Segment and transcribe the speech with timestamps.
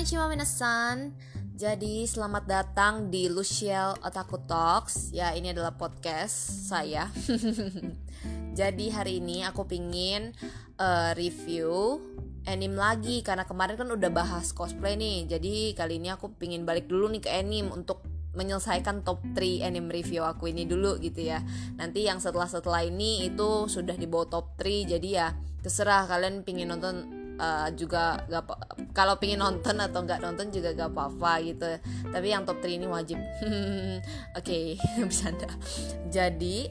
[0.00, 1.12] Konnichiwa minasan.
[1.60, 5.12] Jadi selamat datang di Luciel Otaku Talks.
[5.12, 6.32] Ya ini adalah podcast
[6.72, 7.12] saya.
[8.56, 10.32] Jadi hari ini aku pingin
[10.80, 12.00] uh, review
[12.48, 13.20] anime lagi.
[13.20, 15.36] Karena kemarin kan udah bahas cosplay nih.
[15.36, 18.00] Jadi kali ini aku pingin balik dulu nih ke anime Untuk
[18.32, 21.44] menyelesaikan top 3 anime review aku ini dulu gitu ya.
[21.76, 25.28] Nanti yang setelah-setelah ini itu sudah di bawah top 3 Jadi ya
[25.60, 28.44] terserah kalian pingin nonton uh, juga gak
[28.92, 31.70] kalau pingin nonton atau nggak nonton juga gak apa-apa gitu
[32.12, 33.16] tapi yang top 3 ini wajib
[34.38, 34.76] oke okay,
[35.08, 35.48] bercanda
[36.12, 36.68] jadi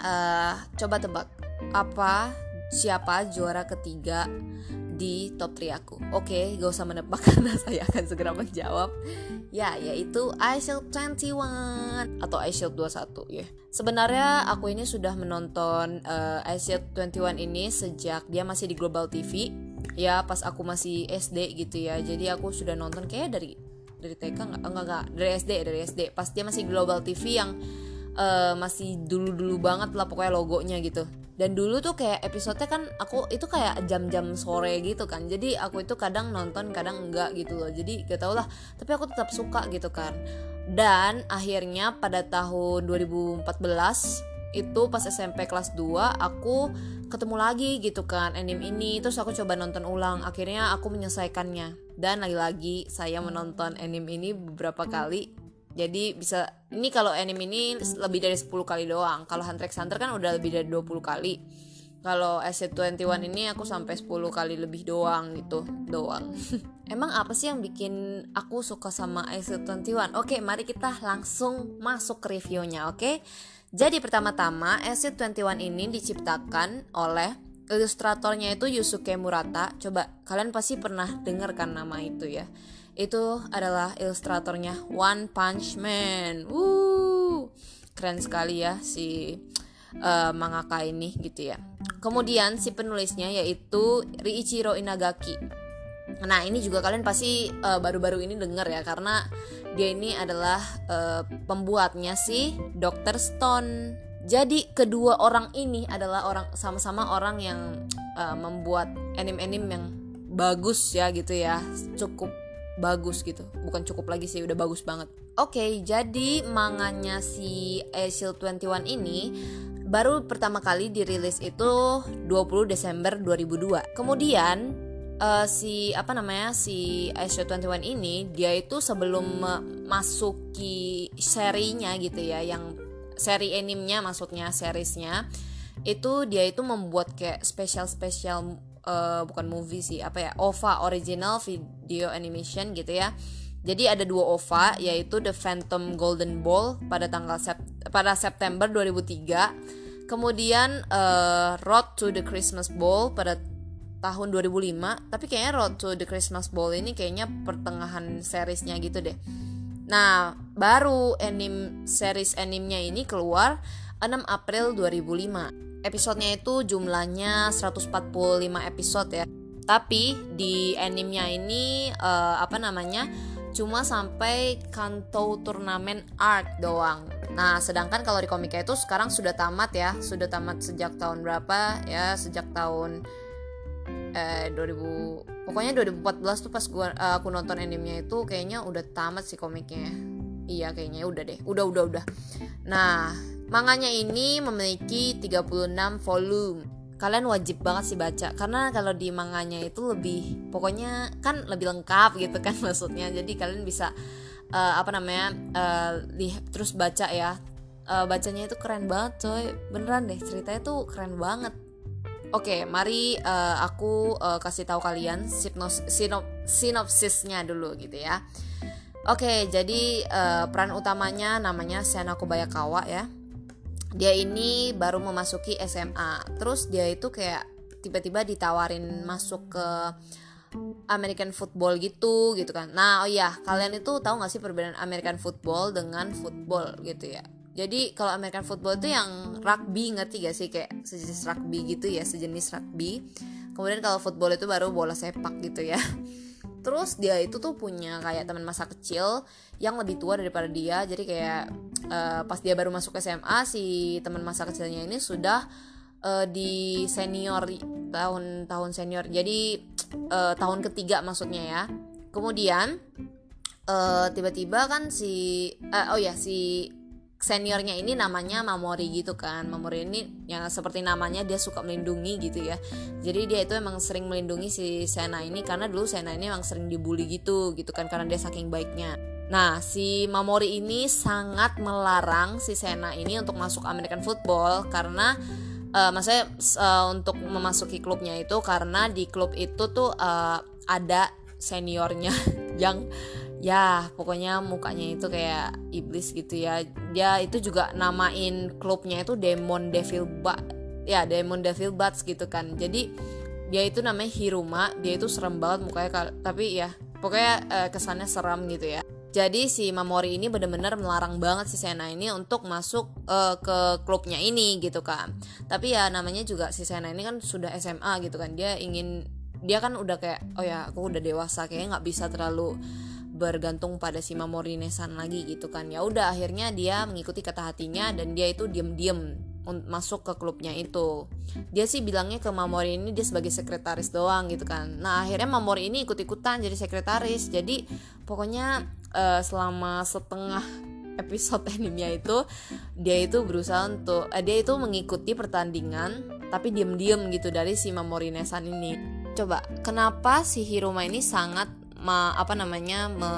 [0.00, 1.28] uh, coba tebak
[1.76, 2.32] apa
[2.72, 4.26] siapa juara ketiga
[4.96, 5.96] di top 3 aku.
[6.16, 8.90] Oke, okay, gak usah menebak karena saya akan segera menjawab.
[9.52, 13.46] Ya, yaitu iShield 21 atau iShield 21 ya.
[13.68, 19.52] Sebenarnya aku ini sudah menonton uh, iShield 21 ini sejak dia masih di Global TV.
[19.96, 21.96] Ya, pas aku masih SD gitu ya.
[22.00, 23.56] Jadi aku sudah nonton kayak dari
[23.96, 26.00] dari TK enggak enggak enggak dari SD dari SD.
[26.12, 27.56] Pas dia masih Global TV yang
[28.16, 31.08] uh, masih dulu-dulu banget lah pokoknya logonya gitu.
[31.36, 35.28] Dan dulu tuh kayak episodenya kan aku itu kayak jam-jam sore gitu kan.
[35.28, 37.68] Jadi aku itu kadang nonton kadang enggak gitu loh.
[37.68, 38.48] Jadi gak tau lah.
[38.80, 40.16] Tapi aku tetap suka gitu kan.
[40.66, 46.70] Dan akhirnya pada tahun 2014 itu pas SMP kelas 2 aku
[47.06, 48.98] ketemu lagi gitu kan anime ini.
[48.98, 50.26] Terus aku coba nonton ulang.
[50.26, 51.96] Akhirnya aku menyelesaikannya.
[51.96, 55.32] Dan lagi-lagi saya menonton anime ini beberapa kali.
[55.76, 59.28] Jadi bisa ini kalau anime ini lebih dari 10 kali doang.
[59.28, 61.34] Kalau Hunter x Hunter kan udah lebih dari 20 kali.
[62.06, 66.30] Kalau SC21 ini aku sampai 10 kali lebih doang gitu doang.
[66.86, 72.86] Emang apa sih yang bikin aku suka sama SC21 oke mari kita langsung masuk reviewnya
[72.86, 73.26] oke
[73.76, 77.36] jadi pertama-tama SC21 ini diciptakan oleh
[77.68, 82.48] ilustratornya itu Yusuke Murata coba kalian pasti pernah dengar kan nama itu ya
[82.96, 86.48] itu adalah ilustratornya One Punch Man.
[86.48, 87.52] Wuh,
[87.92, 89.36] keren sekali ya si
[90.00, 91.60] uh, mangaka ini gitu ya.
[92.00, 95.36] Kemudian si penulisnya yaitu Riichiro Inagaki.
[96.24, 99.26] Nah ini juga kalian pasti baru baru-baru ini dengar ya karena
[99.76, 103.20] dia ini adalah uh, pembuatnya si Dr.
[103.20, 103.98] Stone.
[104.26, 107.60] Jadi kedua orang ini adalah orang sama-sama orang yang
[108.18, 109.84] uh, membuat anime-anime yang
[110.34, 111.62] bagus ya gitu ya,
[111.94, 112.32] cukup
[112.76, 115.08] bagus gitu bukan cukup lagi sih udah bagus banget
[115.40, 119.32] oke okay, jadi manganya si Shield 21 ini
[119.88, 122.28] baru pertama kali dirilis itu 20
[122.68, 124.85] Desember 2002 kemudian
[125.20, 129.42] uh, si apa namanya si Shield 21 ini dia itu sebelum
[129.88, 132.76] masuki serinya gitu ya yang
[133.16, 135.28] seri animenya maksudnya seriesnya
[135.84, 141.42] itu dia itu membuat kayak spesial spesial uh, bukan movie sih apa ya OVA original
[141.42, 143.12] video animation gitu ya.
[143.66, 147.58] Jadi ada dua OVA yaitu The Phantom Golden Ball pada tanggal sep
[147.90, 153.42] pada September 2003 kemudian uh, Road to the Christmas Ball pada
[154.02, 159.16] tahun 2005 tapi kayaknya Road to the Christmas Ball ini kayaknya pertengahan seriesnya gitu deh
[159.86, 163.62] nah baru anime series animenya ini keluar
[164.02, 167.94] 6 April 2005 episodenya itu jumlahnya 145
[168.66, 169.24] episode ya
[169.66, 173.10] tapi di animenya ini uh, apa namanya
[173.50, 177.08] cuma sampai Kanto turnamen arc doang.
[177.32, 181.88] Nah, sedangkan kalau di komiknya itu sekarang sudah tamat ya, sudah tamat sejak tahun berapa
[181.88, 182.12] ya?
[182.20, 183.08] Sejak tahun
[184.16, 189.24] eh 2000 pokoknya 2014 tuh pas gua uh, aku nonton animenya itu kayaknya udah tamat
[189.24, 189.92] sih komiknya.
[190.46, 191.38] Iya, kayaknya udah deh.
[191.42, 192.04] Udah udah udah.
[192.70, 193.10] Nah,
[193.46, 196.66] Manganya ini memiliki 36 volume.
[196.98, 202.18] Kalian wajib banget sih baca karena kalau di manganya itu lebih pokoknya kan lebih lengkap
[202.18, 203.06] gitu kan maksudnya.
[203.14, 203.94] Jadi kalian bisa
[204.50, 205.30] uh, apa namanya?
[205.54, 207.38] Uh, lihat terus baca ya.
[207.86, 209.54] Uh, bacanya itu keren banget coy.
[209.70, 211.54] Beneran deh ceritanya tuh keren banget.
[212.34, 218.26] Oke, mari uh, aku uh, kasih tahu kalian sinop, sinopsisnya dulu gitu ya.
[219.06, 223.06] Oke, jadi uh, peran utamanya namanya Senako Bayakawa ya.
[223.94, 227.46] Dia ini baru memasuki SMA terus dia itu kayak
[227.86, 229.66] tiba-tiba ditawarin masuk ke
[230.90, 232.74] American football gitu gitu kan.
[232.74, 237.22] Nah oh ya kalian itu tahu gak sih perbedaan American football dengan football gitu ya
[237.56, 240.52] jadi kalau American football itu yang rugby ngerti gak sih?
[240.52, 243.00] Kayak sejenis rugby gitu ya sejenis rugby.
[243.56, 245.80] Kemudian kalau football itu baru bola sepak gitu ya.
[246.64, 249.24] Terus dia itu tuh punya kayak teman masa kecil
[249.56, 250.84] yang lebih tua daripada dia.
[250.84, 251.42] Jadi kayak
[251.88, 255.48] uh, pas dia baru masuk SMA si teman masa kecilnya ini sudah
[256.04, 257.48] uh, di senior
[257.88, 259.08] tahun-tahun senior.
[259.08, 259.64] Jadi
[260.12, 261.62] uh, tahun ketiga maksudnya ya.
[262.12, 262.76] Kemudian
[263.64, 266.68] uh, tiba-tiba kan si uh, oh ya si
[267.16, 269.48] seniornya ini namanya Mamori gitu kan.
[269.48, 272.56] Mamori ini yang seperti namanya dia suka melindungi gitu ya.
[273.00, 276.68] Jadi dia itu emang sering melindungi si Sena ini karena dulu Sena ini emang sering
[276.68, 278.96] dibully gitu gitu kan karena dia saking baiknya.
[279.26, 285.18] Nah si Mamori ini sangat melarang si Sena ini untuk masuk American football karena
[285.74, 286.30] uh, maksudnya
[286.60, 292.12] uh, untuk memasuki klubnya itu karena di klub itu tuh uh, ada seniornya
[292.62, 292.88] yang
[293.44, 296.64] ya pokoknya mukanya itu kayak iblis gitu ya.
[296.96, 300.56] Dia itu juga namain klubnya itu Demon Devil Bat
[300.86, 302.56] ya Demon Devil Bats gitu kan.
[302.56, 302.90] Jadi
[303.46, 308.48] dia itu namanya Hiruma dia itu serem banget mukanya tapi ya pokoknya eh, kesannya seram
[308.48, 308.82] gitu ya.
[309.16, 314.20] Jadi si Mamori ini benar-benar melarang banget si Sena ini untuk masuk uh, ke klubnya
[314.20, 315.16] ini gitu kan.
[315.48, 318.36] Tapi ya namanya juga si Sena ini kan sudah SMA gitu kan.
[318.36, 319.08] Dia ingin
[319.40, 322.60] dia kan udah kayak oh ya aku udah dewasa kayaknya nggak bisa terlalu
[323.16, 325.72] bergantung pada si Mamori Nesan lagi gitu kan.
[325.72, 329.16] Ya udah akhirnya dia mengikuti kata hatinya dan dia itu diem-diem
[329.46, 331.06] masuk ke klubnya itu.
[331.54, 334.82] Dia sih bilangnya ke Mamori ini dia sebagai sekretaris doang gitu kan.
[334.82, 337.30] Nah akhirnya Mamori ini ikut-ikutan jadi sekretaris.
[337.30, 337.66] Jadi
[338.02, 340.42] pokoknya uh, selama setengah
[340.98, 342.26] episode animenya itu
[342.74, 348.10] dia itu berusaha untuk uh, dia itu mengikuti pertandingan tapi diem-diem gitu dari si Mamori
[348.10, 348.74] Nesan ini.
[349.14, 353.12] Coba kenapa si Hiruma ini sangat ma, apa namanya me,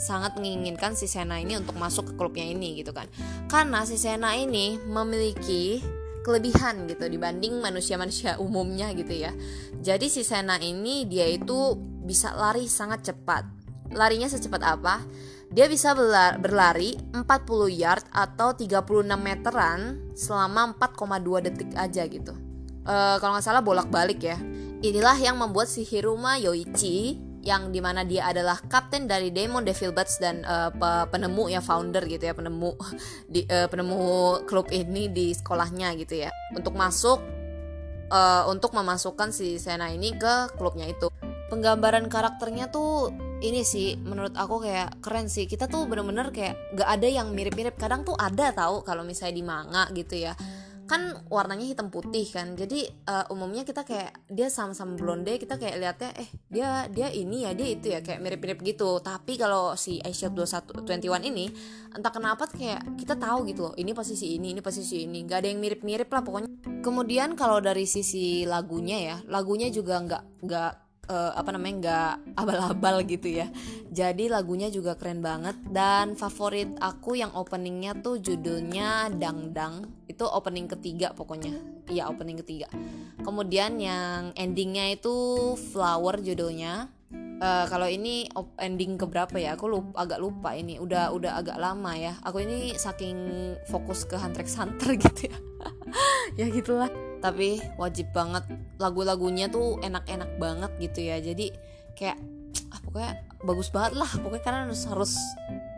[0.00, 3.04] sangat menginginkan si Sena ini untuk masuk ke klubnya ini gitu kan.
[3.52, 5.84] Karena si Sena ini memiliki
[6.24, 9.32] kelebihan gitu dibanding manusia-manusia umumnya gitu ya.
[9.80, 13.44] Jadi si Sena ini dia itu bisa lari sangat cepat.
[13.92, 15.00] Larinya secepat apa?
[15.48, 15.96] Dia bisa
[16.36, 17.24] berlari 40
[17.72, 18.84] yard atau 36
[19.16, 22.36] meteran selama 4,2 detik aja gitu.
[22.84, 24.36] Uh, kalau nggak salah bolak-balik ya.
[24.84, 29.96] Inilah yang membuat si Hiruma Yoichi yang di mana dia adalah kapten dari Demon Devil
[29.96, 30.68] Bats dan uh,
[31.08, 32.76] penemu ya founder gitu ya penemu
[33.32, 34.00] di uh, penemu
[34.44, 36.30] klub ini di sekolahnya gitu ya.
[36.52, 37.24] Untuk masuk
[38.12, 41.08] uh, untuk memasukkan si Sena ini ke klubnya itu.
[41.48, 43.08] Penggambaran karakternya tuh
[43.40, 45.48] ini sih menurut aku kayak keren sih.
[45.48, 47.80] Kita tuh bener-bener kayak gak ada yang mirip-mirip.
[47.80, 50.36] Kadang tuh ada tahu kalau misalnya di manga gitu ya
[50.88, 52.56] kan warnanya hitam putih kan.
[52.56, 57.44] Jadi uh, umumnya kita kayak dia sama-sama blonde kita kayak lihatnya eh dia dia ini
[57.44, 58.98] ya dia itu ya kayak mirip-mirip gitu.
[59.04, 61.52] Tapi kalau si 21 21 ini
[61.92, 65.28] entah kenapa kayak kita tahu gitu loh ini posisi ini ini posisi ini.
[65.28, 66.48] Nggak ada yang mirip-mirip lah pokoknya.
[66.80, 73.02] Kemudian kalau dari sisi lagunya ya lagunya juga nggak nggak uh, apa namanya nggak abal-abal
[73.08, 73.48] gitu ya.
[73.88, 75.56] Jadi lagunya juga keren banget.
[75.66, 79.88] Dan favorit aku yang openingnya tuh judulnya Dang Dang.
[80.06, 81.56] Itu opening ketiga pokoknya.
[81.88, 82.68] Iya opening ketiga.
[83.24, 86.92] Kemudian yang endingnya itu Flower judulnya.
[87.38, 88.26] Uh, kalau ini
[88.58, 89.54] ending keberapa ya?
[89.54, 90.76] Aku lupa, agak lupa ini.
[90.76, 92.18] Udah udah agak lama ya.
[92.26, 93.16] Aku ini saking
[93.72, 95.38] fokus ke Hunter x Hunter gitu ya
[96.38, 96.90] ya gitulah.
[97.18, 98.46] Tapi wajib banget.
[98.78, 101.16] Lagu-lagunya tuh enak-enak banget gitu ya.
[101.18, 101.50] Jadi
[101.98, 102.18] kayak
[102.70, 103.12] ah, pokoknya
[103.42, 104.10] bagus banget lah.
[104.22, 105.12] Pokoknya karena harus harus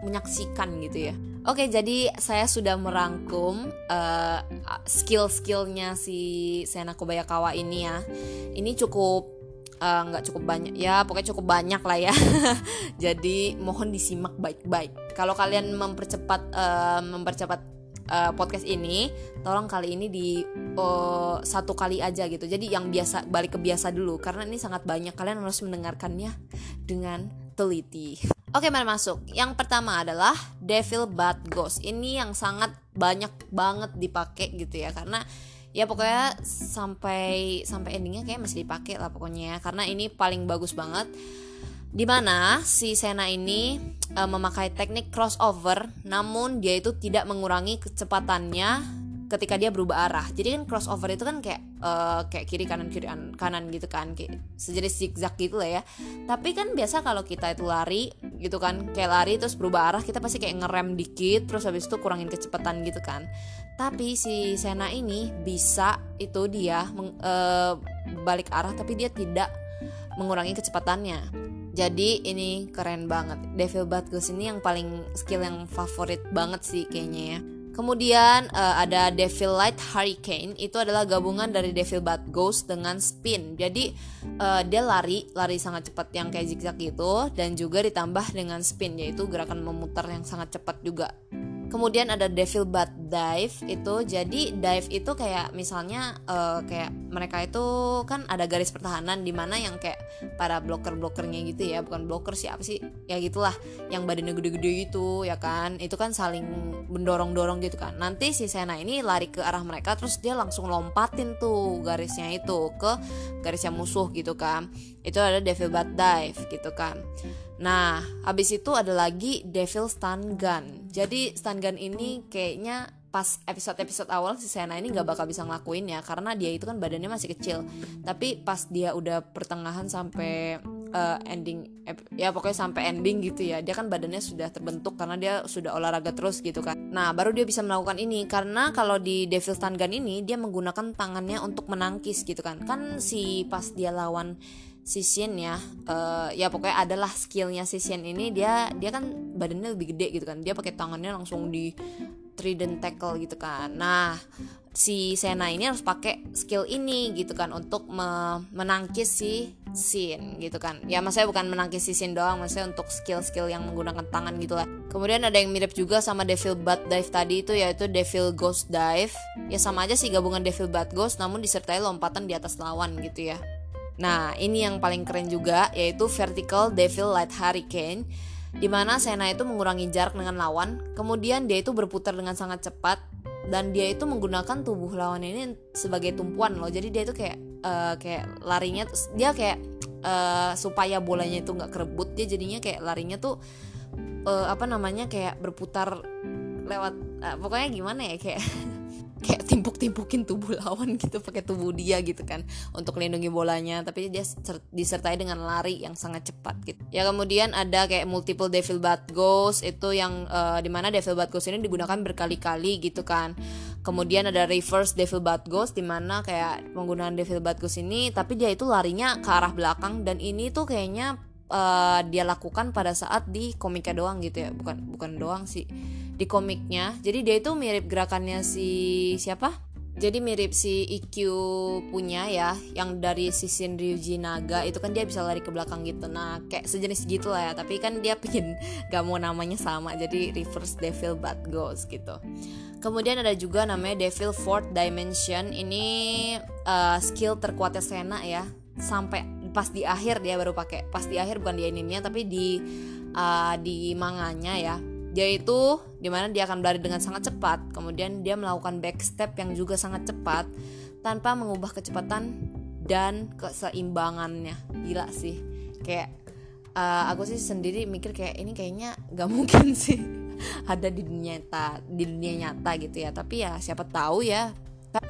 [0.00, 1.14] menyaksikan gitu ya.
[1.48, 4.40] Oke jadi saya sudah merangkum uh,
[4.84, 6.20] skill-skillnya si
[6.68, 8.04] Sena Kobayakawa ini ya.
[8.50, 9.40] Ini cukup
[9.80, 10.76] eh, nggak uh, cukup banyak.
[10.76, 12.14] Ya pokoknya cukup banyak lah ya.
[13.04, 15.16] Jadi mohon disimak baik-baik.
[15.16, 17.79] Kalau kalian mempercepat uh, mempercepat
[18.10, 19.08] uh, podcast ini
[19.46, 20.42] tolong kali ini di
[20.76, 24.84] uh, satu kali aja gitu jadi yang biasa balik ke biasa dulu karena ini sangat
[24.84, 26.34] banyak kalian harus mendengarkannya
[26.84, 28.18] dengan teliti
[28.50, 29.30] Oke, mari masuk.
[29.30, 31.86] Yang pertama adalah Devil Bad Ghost.
[31.86, 35.22] Ini yang sangat banyak banget dipakai gitu ya, karena
[35.70, 39.56] ya pokoknya sampai sampai endingnya kayak masih dipakai lah pokoknya ya.
[39.62, 41.06] karena ini paling bagus banget
[41.90, 43.74] di mana si Sena ini
[44.14, 50.26] uh, memakai teknik crossover namun dia itu tidak mengurangi kecepatannya ketika dia berubah arah.
[50.34, 53.06] Jadi kan crossover itu kan kayak uh, kayak kiri kanan kiri
[53.38, 55.82] kanan gitu kan kayak sejenis zigzag gitu lah ya.
[56.26, 58.10] Tapi kan biasa kalau kita itu lari
[58.42, 61.98] gitu kan kayak lari terus berubah arah kita pasti kayak ngerem dikit terus habis itu
[62.02, 63.30] kurangin kecepatan gitu kan.
[63.78, 67.78] Tapi si Sena ini bisa itu dia meng, uh,
[68.26, 69.54] balik arah tapi dia tidak
[70.18, 76.62] mengurangi kecepatannya jadi ini keren banget Devil Batgus ini yang paling skill yang favorit banget
[76.66, 82.28] sih kayaknya ya Kemudian uh, ada Devil Light Hurricane itu adalah gabungan dari Devil Bat
[82.28, 83.54] Ghost dengan spin.
[83.54, 83.94] Jadi
[84.42, 88.98] uh, dia lari, lari sangat cepat yang kayak zigzag gitu dan juga ditambah dengan spin
[88.98, 91.14] yaitu gerakan memutar yang sangat cepat juga.
[91.70, 93.94] Kemudian ada Devil Bad Dive itu.
[94.04, 97.66] Jadi dive itu kayak misalnya uh, kayak mereka itu
[98.04, 100.02] kan ada garis pertahanan di mana yang kayak
[100.34, 101.80] para bloker blokernya gitu ya.
[101.86, 102.82] Bukan bloker siapa sih?
[103.06, 103.54] Ya gitulah.
[103.88, 105.78] Yang badannya gede-gede gitu ya kan?
[105.78, 106.44] Itu kan saling
[106.90, 107.94] mendorong dorong gitu kan.
[107.96, 112.74] Nanti si Sena ini lari ke arah mereka terus dia langsung lompatin tuh garisnya itu
[112.76, 112.92] ke
[113.46, 114.68] garisnya musuh gitu kan
[115.00, 117.00] itu ada Devil Bad Dive gitu kan.
[117.60, 120.88] Nah, habis itu ada lagi Devil Stun Gun.
[120.88, 125.90] Jadi stun gun ini kayaknya pas episode-episode awal si Sena ini nggak bakal bisa ngelakuin
[125.90, 127.66] ya karena dia itu kan badannya masih kecil.
[128.06, 130.62] Tapi pas dia udah pertengahan sampai
[130.94, 131.66] uh, ending
[132.14, 136.14] ya pokoknya sampai ending gitu ya dia kan badannya sudah terbentuk karena dia sudah olahraga
[136.14, 136.78] terus gitu kan.
[136.78, 140.94] Nah baru dia bisa melakukan ini karena kalau di Devil Stun Gun ini dia menggunakan
[140.94, 142.62] tangannya untuk menangkis gitu kan.
[142.62, 144.38] Kan si pas dia lawan
[144.90, 145.54] si ya
[145.86, 149.06] uh, ya pokoknya adalah skillnya si ini dia dia kan
[149.38, 150.42] badannya lebih gede gitu kan.
[150.42, 151.70] Dia pakai tangannya langsung di
[152.34, 153.70] trident tackle gitu kan.
[153.70, 154.18] Nah
[154.74, 160.58] si Sena ini harus pakai skill ini gitu kan untuk me menangkis si Shin gitu
[160.58, 160.82] kan.
[160.90, 164.66] Ya maksudnya bukan menangkis si Shin doang maksudnya untuk skill-skill yang menggunakan tangan gitu lah.
[164.90, 169.14] Kemudian ada yang mirip juga sama Devil Bat Dive tadi itu yaitu Devil Ghost Dive.
[169.46, 173.30] Ya sama aja sih gabungan Devil Bat Ghost namun disertai lompatan di atas lawan gitu
[173.30, 173.38] ya
[174.00, 178.08] Nah, ini yang paling keren juga yaitu Vertical Devil Light Hurricane
[178.50, 182.98] di mana Sena itu mengurangi jarak dengan lawan, kemudian dia itu berputar dengan sangat cepat
[183.46, 186.66] dan dia itu menggunakan tubuh lawan ini sebagai tumpuan loh.
[186.66, 189.62] Jadi dia itu kayak uh, kayak larinya dia kayak
[190.02, 193.38] uh, supaya bolanya itu nggak kerebut dia jadinya kayak larinya tuh
[194.26, 196.02] uh, apa namanya kayak berputar
[196.66, 198.42] lewat uh, pokoknya gimana ya kayak
[199.20, 203.84] kayak timpuk-timpukin tubuh lawan gitu pakai tubuh dia gitu kan untuk melindungi bolanya.
[203.84, 204.24] Tapi dia
[204.72, 206.80] disertai dengan lari yang sangat cepat gitu.
[206.88, 211.28] Ya kemudian ada kayak multiple devil bat ghost itu yang uh, di mana devil bat
[211.28, 213.36] ghost ini digunakan berkali-kali gitu kan.
[213.80, 218.36] Kemudian ada reverse devil bat ghost di mana kayak penggunaan devil bat ghost ini tapi
[218.36, 221.16] dia itu larinya ke arah belakang dan ini tuh kayaknya
[221.52, 224.50] uh, dia lakukan pada saat di komiknya doang gitu ya.
[224.52, 225.64] Bukan bukan doang sih
[226.20, 227.00] di komiknya.
[227.00, 228.68] Jadi dia itu mirip gerakannya si
[229.16, 229.56] siapa?
[230.00, 231.28] Jadi mirip si IQ
[231.92, 236.08] punya ya yang dari Shin Ryuji Naga itu kan dia bisa lari ke belakang gitu.
[236.08, 237.52] Nah kayak sejenis gitu lah ya.
[237.56, 238.56] Tapi kan dia pengen
[238.92, 239.96] gak mau namanya sama.
[239.96, 242.20] Jadi reverse devil bat ghost gitu.
[242.80, 245.52] Kemudian ada juga namanya devil fourth dimension.
[245.52, 245.84] Ini
[246.64, 248.44] uh, skill terkuatnya Sena ya.
[248.80, 250.88] Sampai pas di akhir dia baru pakai.
[250.88, 252.56] Pas di akhir bukan di animenya tapi di
[253.12, 254.76] uh, di manganya ya
[255.10, 257.74] dia itu di mana dia akan berlari dengan sangat cepat.
[257.74, 260.46] Kemudian dia melakukan backstep yang juga sangat cepat
[261.02, 262.50] tanpa mengubah kecepatan
[262.86, 264.54] dan keseimbangannya.
[264.86, 265.42] Gila sih.
[265.82, 266.14] Kayak
[266.78, 269.98] uh, aku sih sendiri mikir kayak ini kayaknya gak mungkin sih
[270.64, 273.10] ada di dunia nyata di dunia nyata gitu ya.
[273.10, 274.54] Tapi ya siapa tahu ya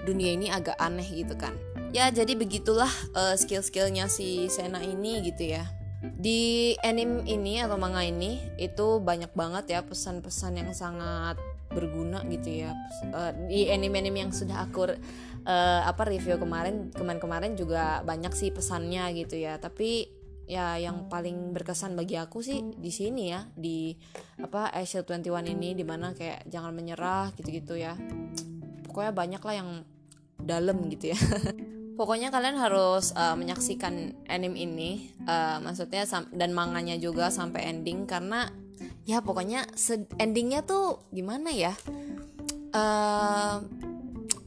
[0.04, 1.52] dunia ini agak aneh gitu kan.
[1.92, 8.00] Ya jadi begitulah uh, skill-skillnya si Sena ini gitu ya di anime ini atau manga
[8.00, 11.36] ini itu banyak banget ya pesan-pesan yang sangat
[11.68, 12.72] berguna gitu ya.
[13.12, 19.12] Uh, di anime-anime yang sudah aku uh, apa review kemarin kemarin-kemarin juga banyak sih pesannya
[19.12, 19.60] gitu ya.
[19.60, 20.08] Tapi
[20.50, 23.94] ya yang paling berkesan bagi aku sih di sini ya di
[24.42, 27.94] apa Asia 21 ini di mana kayak jangan menyerah gitu-gitu ya.
[28.88, 29.70] Pokoknya banyak lah yang
[30.40, 31.18] dalam gitu ya
[32.00, 38.48] pokoknya kalian harus uh, menyaksikan anime ini uh, maksudnya dan manganya juga sampai ending karena
[39.04, 39.68] ya pokoknya
[40.16, 41.76] endingnya tuh gimana ya?
[42.72, 43.60] Uh,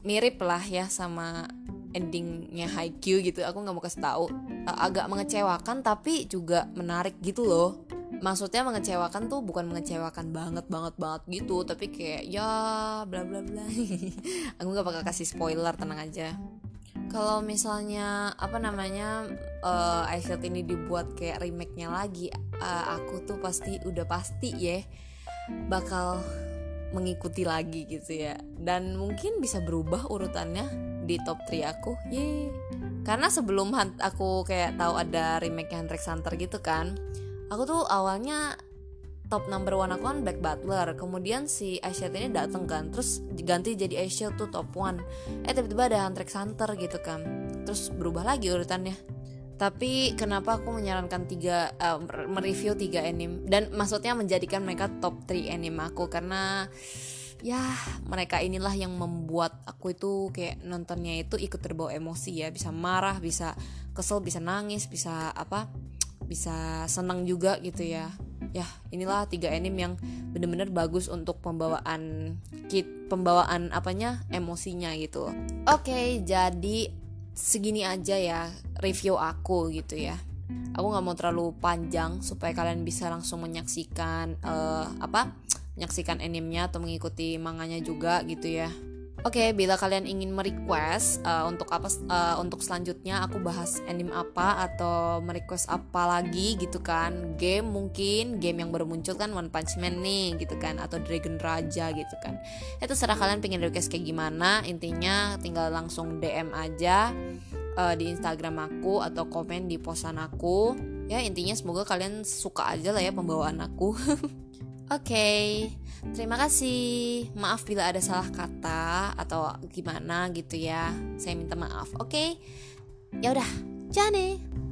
[0.02, 1.46] mirip lah ya sama
[1.94, 3.46] endingnya Haikyuu gitu.
[3.46, 4.26] Aku nggak mau kasih tahu.
[4.66, 7.86] Uh, agak mengecewakan tapi juga menarik gitu loh.
[8.18, 11.62] Maksudnya mengecewakan tuh bukan mengecewakan banget banget banget gitu.
[11.62, 12.50] Tapi kayak ya
[13.06, 13.62] bla bla bla.
[14.58, 16.34] Aku nggak bakal kasih spoiler tenang aja
[17.14, 19.30] kalau misalnya apa namanya
[19.62, 22.26] uh, Ice ini dibuat kayak remake-nya lagi
[22.58, 24.82] uh, aku tuh pasti udah pasti ya
[25.70, 26.18] bakal
[26.90, 28.34] mengikuti lagi gitu ya.
[28.58, 32.48] Dan mungkin bisa berubah urutannya di top 3 aku ye
[33.04, 36.96] karena sebelum aku kayak tahu ada remake Hunter x Hunter gitu kan
[37.52, 38.56] aku tuh awalnya
[39.28, 40.96] top number one aku kan Black Butler.
[40.96, 45.00] Kemudian si Asia ini dateng kan terus ganti jadi Asia tuh top one.
[45.44, 47.20] Eh tiba-tiba ada Hunter Hunter gitu kan.
[47.64, 48.96] Terus berubah lagi urutannya.
[49.54, 53.46] Tapi kenapa aku menyarankan tiga uh, mereview tiga anime?
[53.46, 56.10] Dan maksudnya menjadikan mereka top 3 anime aku.
[56.10, 56.66] Karena
[57.38, 57.62] ya
[58.10, 62.50] mereka inilah yang membuat aku itu kayak nontonnya itu ikut terbawa emosi ya.
[62.50, 63.54] Bisa marah bisa
[63.94, 65.70] kesel bisa nangis bisa apa
[66.26, 68.10] bisa senang juga gitu ya
[68.54, 69.94] ya inilah tiga anime yang
[70.30, 72.34] bener-bener bagus untuk pembawaan
[72.70, 75.34] kit pembawaan apanya emosinya gitu.
[75.66, 76.88] Oke okay, jadi
[77.34, 80.14] segini aja ya review aku gitu ya.
[80.78, 85.34] Aku nggak mau terlalu panjang supaya kalian bisa langsung menyaksikan uh, apa
[85.74, 88.70] menyaksikan animenya atau mengikuti manganya juga gitu ya
[89.24, 94.12] Oke, okay, bila kalian ingin merequest uh, untuk apa uh, untuk selanjutnya aku bahas anime
[94.12, 97.32] apa atau merequest apa lagi gitu kan.
[97.40, 101.40] Game mungkin game yang baru muncul kan One Punch Man nih gitu kan atau Dragon
[101.40, 102.36] Raja gitu kan.
[102.84, 104.60] Itu serah kalian pengen request kayak gimana.
[104.68, 107.08] Intinya tinggal langsung DM aja
[107.80, 110.76] uh, di Instagram aku atau komen di posan aku.
[111.08, 113.96] Ya, intinya semoga kalian suka aja lah ya pembawaan aku.
[114.92, 115.44] Oke, okay,
[116.12, 117.32] terima kasih.
[117.40, 120.92] Maaf bila ada salah kata atau gimana gitu ya.
[121.16, 121.88] Saya minta maaf.
[121.96, 122.28] Oke, okay?
[123.24, 123.48] ya udah,
[123.88, 124.63] jane.